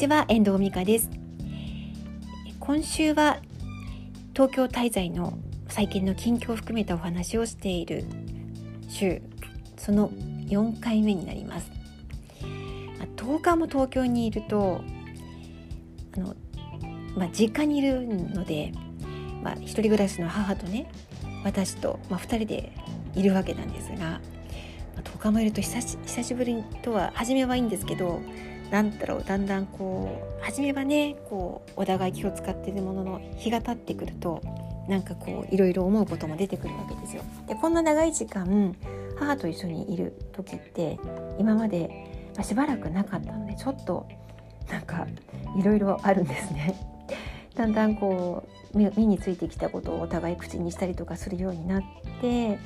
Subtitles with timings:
[0.00, 1.10] ちは遠藤美香です。
[2.58, 3.36] 今週は
[4.32, 5.38] 東京滞在の
[5.68, 8.06] 最近の近況を含めたお話をしている
[8.88, 9.20] 週
[9.76, 11.70] その4回目になります。
[13.16, 14.80] 10日も東京にいると
[16.16, 16.34] あの、
[17.14, 18.72] まあ、実家にいるので、
[19.42, 20.90] まあ、一人暮らしの母とね
[21.44, 22.72] 私と、まあ、2人で
[23.14, 24.20] いるわけなんですが、ま
[24.96, 28.22] あ、10日もいると久し久しぶりとは初めはいいんですけど
[28.70, 34.40] なんだろうだんだんこう初めはねこうお互い気を使ってるものの日が経ってくると
[34.88, 37.22] なんかこういろいろ思うことも出てくるわけですよ。
[37.46, 38.74] でこんな長い時間
[39.16, 40.98] 母と一緒にいる時って
[41.38, 44.08] 今まで、ま、しばらくなかったのでちょっと
[44.70, 45.06] なんか
[45.58, 46.74] いろいろあるんですね。
[47.54, 51.82] だんだんこう目についてきたことをお互い口にしたりとかするようになっ
[52.20, 52.58] て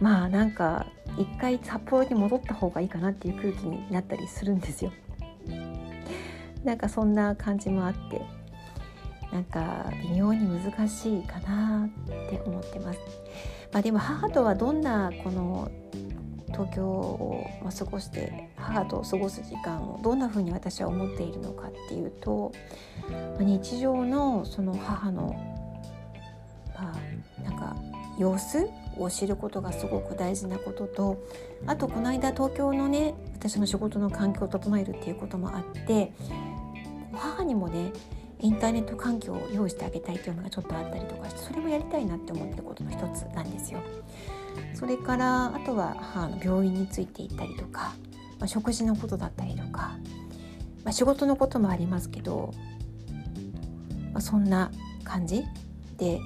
[0.00, 0.86] まあなんか
[1.18, 4.90] 一回札幌に戻った方がいいかなっていう空気になったりするんですよ。
[6.64, 8.22] なんかそんな感じもあって
[9.32, 12.98] なんか微妙に難しいかなって思ってます。
[13.72, 15.70] まあ、でも母とはどんなこの
[16.48, 17.46] 東京を
[17.76, 22.52] 過ごして母と過ごす時間をどんな風に私は思っているのかっていうと
[23.40, 25.34] 日常のその母の
[26.74, 27.74] まあなんか
[28.18, 28.68] 様子
[28.98, 31.24] を知ることがすごく大事なことと
[31.66, 36.12] あとこの間東京のね私の仕事の環境を整えるっていうこともあって
[37.12, 37.92] 母にもね
[38.40, 43.80] インターネット環境を用意してあげたいというのがちょっとあったりとかしてそれもやりたいなって思ってることの一つなんですよ。
[44.74, 47.94] それからあとは母の病院について行ったりとか、
[48.38, 49.96] まあ、食事のことだったりとか、
[50.84, 52.52] まあ、仕事のこともありますけど、
[54.12, 54.70] まあ、そんな
[55.04, 55.44] 感じ
[55.96, 56.20] で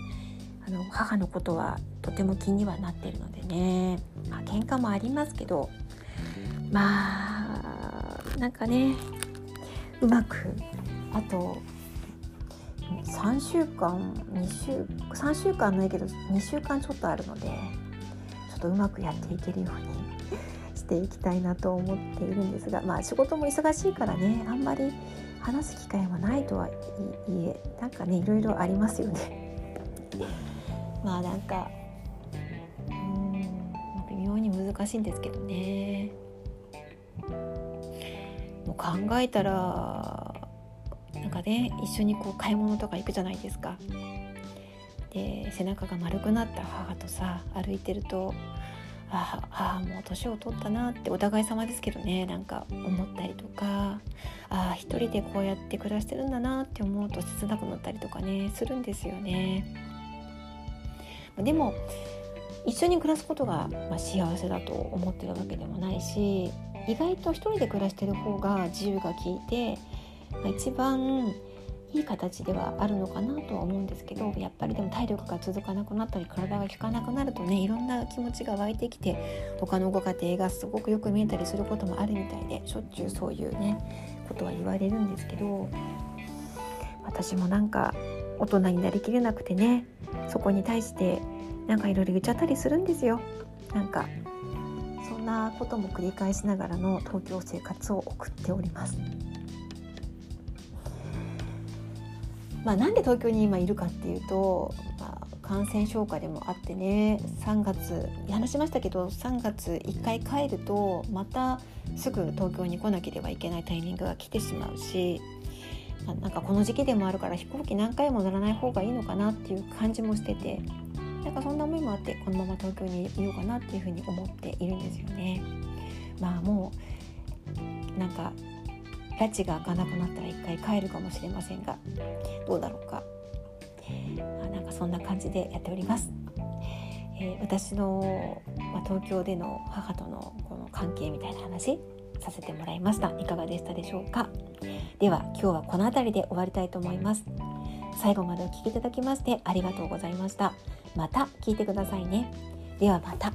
[0.66, 3.98] あの母のことはとても気にはなってるのでね、
[4.30, 5.70] まあ喧嘩もありますけど
[6.72, 8.94] まあなんかね
[10.00, 10.36] うまく
[11.12, 11.58] あと
[13.04, 14.72] 3週間2週
[15.14, 19.86] 3週間ないけど2週間ちょっとあるのでちょっとうまくやっていけるように
[20.76, 24.92] していきたいなと思っているんですがまあ仕事も忙しいからねあんまり
[25.40, 26.70] 話す機会もないとはい
[27.30, 29.46] えなんかねいろいろありますよね。
[31.04, 31.70] まあなんか
[32.88, 33.32] うん
[34.08, 36.10] 微妙に難しいんですけどね。
[38.76, 40.34] 考えたら
[41.14, 43.76] なんかね一緒にこう買い物とか行くじゃないですか。
[45.10, 48.34] で背中が丸くなった母とさ歩いてると
[49.10, 54.00] ああもう年を取ったなってお互い様ですけどねなんか思ったりとか
[54.50, 59.64] ああ一人でこうやって暮らしてるんだなって思うと切なくなったりとかねするんですよね。
[61.38, 61.74] でも
[62.66, 66.50] 一緒に暮らすことが、まあ、幸せだと思ってるわけでもないし
[66.88, 69.78] 意外と一人で暮らしてる方が自由が利いて、
[70.32, 71.34] まあ、一番
[71.92, 85.68] いい形ではあるのかなとは思うんですけどやっぱりでも体力が続かなくなったり体が効かなくなるとねいろんな気持ちが湧いてきて他のご家庭がすごくよく見えたりすることもあるみたいでしょっちゅうそういうねことは言われるんですけど
[87.04, 87.94] 私もなんか
[88.38, 89.86] 大人になりきれなくてね
[90.28, 91.22] そこに対して
[91.66, 93.20] なんかいろいろ言っちゃったりするんですよ。
[93.74, 94.06] なんか
[95.26, 98.96] なことも繰り返しながらの東京生活を送っております。
[102.64, 111.60] まあ、なんで東京に今いるかっていうと、まあ、感染症下でもあってね3月話しましたけど3月1回帰るとまた
[111.94, 115.20] すぐ東京に来なければいけないタイミングが来てしまうし、
[116.06, 120.60] まあ、なんかこの時期でもあるから飛行機何回も乗らない方がいいのかなっていう感じもしてて
[121.26, 125.42] なんかそんな思いもあってこのまま東京にいようかなっていうふうに思っているんですよね。
[126.20, 126.70] まあも
[127.96, 128.32] うなんか
[129.18, 131.76] 拉致が開かなくなったら一回帰るかもしれませんが
[132.46, 133.02] どうだろうか、
[134.16, 136.12] まあ、なんかそんな感じでやっております。
[137.18, 138.40] えー、私の、
[138.72, 141.80] まあ、東京での母とのこの関係みたいな話
[142.20, 144.28] させてもらいましたいかがでしたでしょうか
[144.98, 147.24] では今日はこの辺りで終わりたいと思います
[147.96, 150.52] 最後までお聴きいただきましてありがとうございました。
[150.94, 152.32] また聞いてくださいね。
[152.78, 153.32] ではまた。